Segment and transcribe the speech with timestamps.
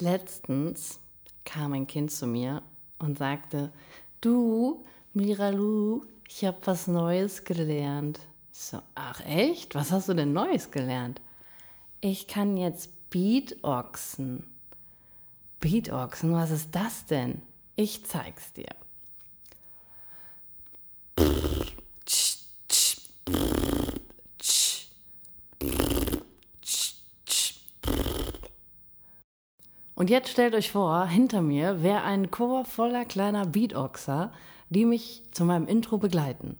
[0.00, 1.00] Letztens
[1.44, 2.62] kam ein Kind zu mir
[2.98, 3.72] und sagte,
[4.20, 8.20] du, Miralu, ich habe was Neues gelernt.
[8.52, 9.74] Ich so, ach echt?
[9.74, 11.20] Was hast du denn Neues gelernt?
[12.00, 14.44] Ich kann jetzt Beatboxen.
[15.60, 17.42] Beatboxen, was ist das denn?
[17.74, 18.77] Ich zeig's dir.
[29.98, 34.30] Und jetzt stellt euch vor, hinter mir wäre ein Chor voller kleiner Beatoxer,
[34.70, 36.56] die mich zu meinem Intro begleiten.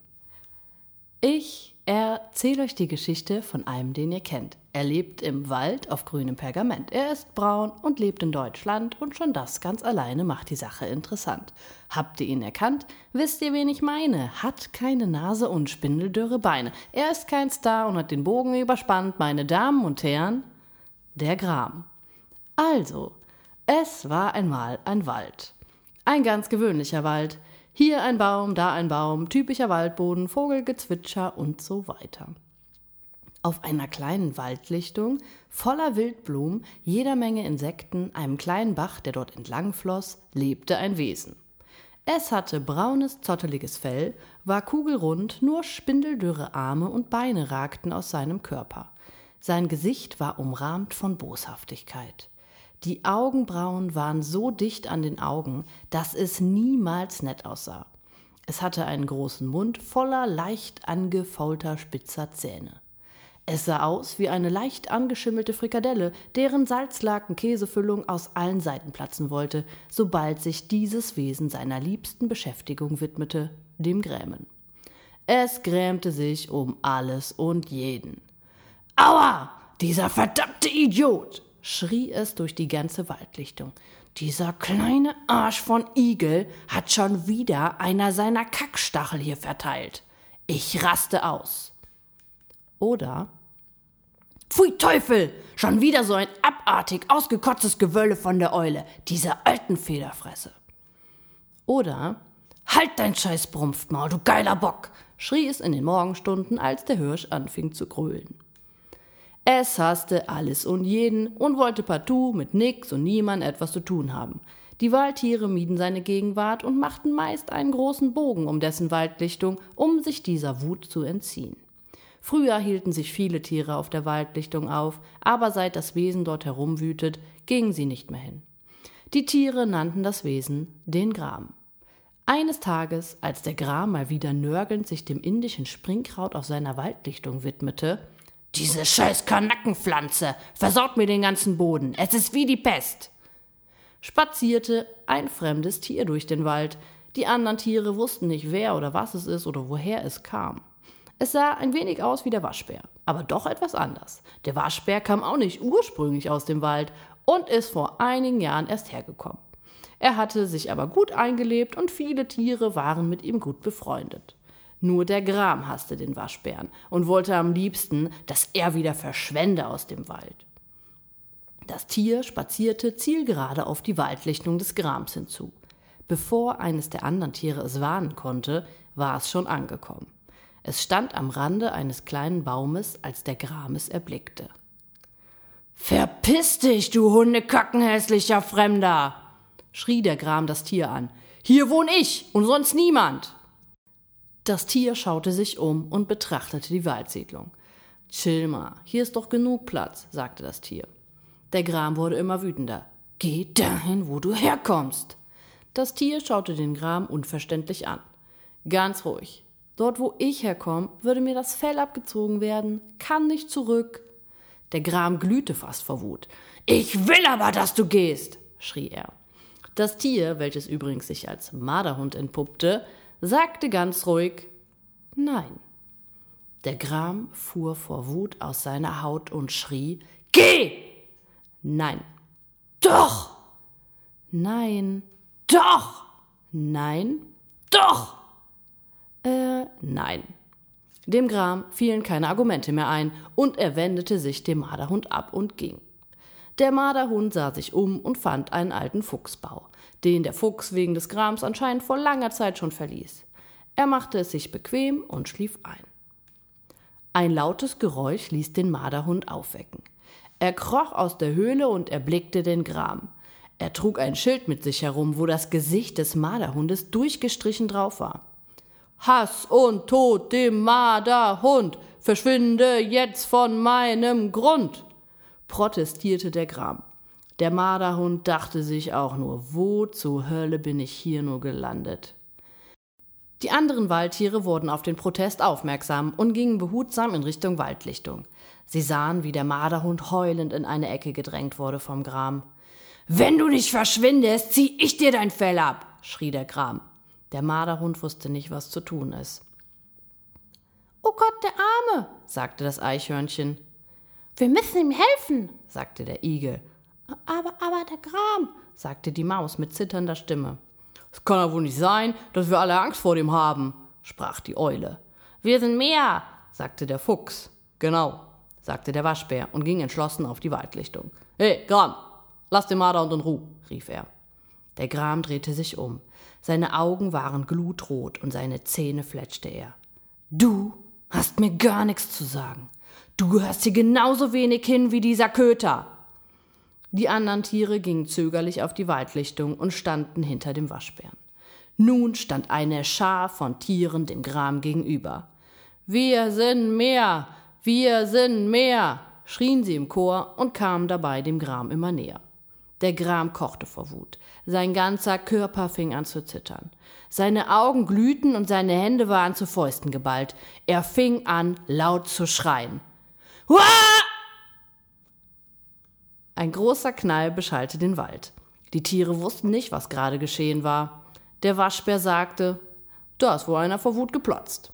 [1.20, 4.56] Ich erzähle euch die Geschichte von einem, den ihr kennt.
[4.72, 6.90] Er lebt im Wald auf grünem Pergament.
[6.90, 10.86] Er ist braun und lebt in Deutschland und schon das ganz alleine macht die Sache
[10.86, 11.52] interessant.
[11.90, 12.86] Habt ihr ihn erkannt?
[13.12, 14.42] Wisst ihr, wen ich meine?
[14.42, 16.72] Hat keine Nase und spindeldürre Beine.
[16.90, 20.42] Er ist kein Star und hat den Bogen überspannt, meine Damen und Herren.
[21.14, 21.84] Der Gram.
[22.56, 23.12] Also,
[23.70, 25.52] es war einmal ein Wald.
[26.06, 27.38] Ein ganz gewöhnlicher Wald.
[27.74, 32.28] Hier ein Baum, da ein Baum, typischer Waldboden, Vogelgezwitscher und so weiter.
[33.42, 35.18] Auf einer kleinen Waldlichtung,
[35.50, 41.36] voller Wildblumen, jeder Menge Insekten, einem kleinen Bach, der dort entlang floss, lebte ein Wesen.
[42.06, 44.14] Es hatte braunes, zotteliges Fell,
[44.46, 48.92] war kugelrund, nur spindeldürre Arme und Beine ragten aus seinem Körper.
[49.40, 52.30] Sein Gesicht war umrahmt von Boshaftigkeit.
[52.84, 57.86] Die Augenbrauen waren so dicht an den Augen, dass es niemals nett aussah.
[58.46, 62.80] Es hatte einen großen Mund voller leicht angefaulter spitzer Zähne.
[63.50, 69.64] Es sah aus wie eine leicht angeschimmelte Frikadelle, deren Salzlaken-Käsefüllung aus allen Seiten platzen wollte,
[69.90, 74.46] sobald sich dieses Wesen seiner liebsten Beschäftigung widmete, dem Grämen.
[75.26, 78.20] Es grämte sich um alles und jeden.
[78.96, 79.50] Aua!
[79.80, 81.42] Dieser verdammte Idiot!
[81.62, 83.72] Schrie es durch die ganze Waldlichtung.
[84.16, 90.02] Dieser kleine Arsch von Igel hat schon wieder einer seiner Kackstachel hier verteilt.
[90.46, 91.72] Ich raste aus.
[92.78, 93.28] Oder
[94.50, 95.32] Pfui Teufel!
[95.56, 100.52] Schon wieder so ein abartig ausgekotztes Gewölle von der Eule, dieser alten Federfresse.
[101.66, 102.16] Oder
[102.68, 104.90] Halt dein scheiß Brumpfmaul, du geiler Bock!
[105.16, 108.38] schrie es in den Morgenstunden, als der Hirsch anfing zu grölen.
[109.50, 114.12] Es hasste alles und jeden und wollte partout mit nix und niemand etwas zu tun
[114.12, 114.40] haben.
[114.82, 120.02] Die Waldtiere mieden seine Gegenwart und machten meist einen großen Bogen um dessen Waldlichtung, um
[120.02, 121.56] sich dieser Wut zu entziehen.
[122.20, 127.18] Früher hielten sich viele Tiere auf der Waldlichtung auf, aber seit das Wesen dort herumwütet,
[127.46, 128.42] gingen sie nicht mehr hin.
[129.14, 131.54] Die Tiere nannten das Wesen den Gram.
[132.26, 137.44] Eines Tages, als der Gram mal wieder nörgelnd sich dem indischen Springkraut auf seiner Waldlichtung
[137.44, 137.98] widmete,
[138.54, 141.94] diese scheiß Kanackenpflanze versaut mir den ganzen Boden.
[141.96, 143.10] Es ist wie die Pest.
[144.00, 146.78] Spazierte ein fremdes Tier durch den Wald.
[147.16, 150.62] Die anderen Tiere wussten nicht, wer oder was es ist oder woher es kam.
[151.18, 154.22] Es sah ein wenig aus wie der Waschbär, aber doch etwas anders.
[154.44, 156.92] Der Waschbär kam auch nicht ursprünglich aus dem Wald
[157.24, 159.38] und ist vor einigen Jahren erst hergekommen.
[159.98, 164.36] Er hatte sich aber gut eingelebt und viele Tiere waren mit ihm gut befreundet.
[164.80, 169.86] Nur der Gram hasste den Waschbären und wollte am liebsten, dass er wieder verschwende aus
[169.86, 170.46] dem Wald.
[171.66, 175.52] Das Tier spazierte zielgerade auf die Waldlichtung des Grams hinzu.
[176.06, 180.06] Bevor eines der anderen Tiere es warnen konnte, war es schon angekommen.
[180.62, 184.48] Es stand am Rande eines kleinen Baumes, als der Gram es erblickte.
[185.74, 189.14] Verpiss dich, du hundekackenhässlicher Fremder!
[189.72, 191.10] schrie der Gram das Tier an.
[191.42, 193.34] Hier wohn ich und sonst niemand!
[194.48, 197.50] Das Tier schaute sich um und betrachtete die Waldsiedlung.
[198.08, 200.88] Chill mal, hier ist doch genug Platz, sagte das Tier.
[201.52, 202.86] Der Gram wurde immer wütender.
[203.18, 205.18] Geh dahin, wo du herkommst.
[205.74, 208.00] Das Tier schaute den Gram unverständlich an.
[208.66, 209.44] Ganz ruhig.
[209.76, 214.00] Dort, wo ich herkomme, würde mir das Fell abgezogen werden, kann nicht zurück.
[214.72, 216.26] Der Gram glühte fast vor Wut.
[216.64, 219.12] Ich will aber, dass du gehst, schrie er.
[219.74, 222.86] Das Tier, welches übrigens sich als Marderhund entpuppte,
[223.20, 224.46] sagte ganz ruhig
[225.14, 225.58] Nein.
[226.64, 230.00] Der Gram fuhr vor Wut aus seiner Haut und schrie
[230.32, 230.72] Geh.
[231.62, 232.00] Nein.
[232.80, 233.36] Doch.
[234.30, 235.02] Nein.
[235.46, 236.04] Doch.
[236.52, 237.20] Nein.
[237.70, 238.16] Doch.
[239.24, 240.22] Äh, nein.
[241.06, 245.56] Dem Gram fielen keine Argumente mehr ein, und er wendete sich dem Marderhund ab und
[245.56, 245.80] ging.
[246.58, 249.68] Der Marderhund sah sich um und fand einen alten Fuchsbau
[250.04, 253.24] den der Fuchs wegen des Grams anscheinend vor langer Zeit schon verließ.
[253.76, 255.82] Er machte es sich bequem und schlief ein.
[257.12, 259.82] Ein lautes Geräusch ließ den Marderhund aufwecken.
[260.38, 263.08] Er kroch aus der Höhle und erblickte den Gram.
[263.58, 268.24] Er trug ein Schild mit sich herum, wo das Gesicht des Marderhundes durchgestrichen drauf war.
[269.00, 274.84] Hass und Tod dem Marderhund, verschwinde jetzt von meinem Grund,
[275.48, 276.82] protestierte der Gram.
[277.38, 282.14] Der Marderhund dachte sich auch nur, wo zur Hölle bin ich hier nur gelandet?
[283.42, 288.24] Die anderen Waldtiere wurden auf den Protest aufmerksam und gingen behutsam in Richtung Waldlichtung.
[288.66, 292.42] Sie sahen, wie der Marderhund heulend in eine Ecke gedrängt wurde vom Gram.
[293.06, 296.80] Wenn du nicht verschwindest, zieh ich dir dein Fell ab, schrie der Gram.
[297.30, 299.42] Der Marderhund wusste nicht, was zu tun ist.
[301.02, 301.52] Oh Gott, der
[301.96, 303.58] Arme, sagte das Eichhörnchen.
[304.38, 306.60] Wir müssen ihm helfen, sagte der Igel.
[307.26, 310.58] Aber, aber der Gram, sagte die Maus mit zitternder Stimme.
[311.10, 314.56] Es kann ja wohl nicht sein, dass wir alle Angst vor dem haben, sprach die
[314.56, 315.00] Eule.
[315.42, 317.50] Wir sind mehr, sagte der Fuchs.
[317.80, 318.20] Genau,
[318.60, 321.10] sagte der Waschbär und ging entschlossen auf die Waldlichtung.
[321.36, 321.96] Hey, Gram,
[322.50, 324.06] lass den Marder in Ruhe, rief er.
[324.76, 326.00] Der Gram drehte sich um.
[326.42, 329.74] Seine Augen waren glutrot und seine Zähne fletschte er.
[330.30, 330.74] Du
[331.10, 332.68] hast mir gar nichts zu sagen.
[333.16, 335.86] Du gehörst hier genauso wenig hin wie dieser Köter.
[336.92, 341.16] Die anderen Tiere gingen zögerlich auf die Waldlichtung und standen hinter dem Waschbären.
[341.76, 345.28] Nun stand eine Schar von Tieren dem Gram gegenüber.
[345.86, 347.28] Wir sind mehr,
[347.62, 352.20] wir sind mehr, schrien sie im Chor und kamen dabei dem Gram immer näher.
[352.80, 354.18] Der Gram kochte vor Wut.
[354.46, 356.70] Sein ganzer Körper fing an zu zittern.
[357.08, 360.34] Seine Augen glühten und seine Hände waren zu Fäusten geballt.
[360.66, 362.80] Er fing an, laut zu schreien.
[363.48, 363.58] Huah!
[366.34, 368.32] Ein großer Knall beschallte den Wald.
[368.72, 371.02] Die Tiere wussten nicht, was gerade geschehen war.
[371.42, 372.60] Der Waschbär sagte,
[373.18, 374.72] da ist wohl einer vor Wut geplatzt.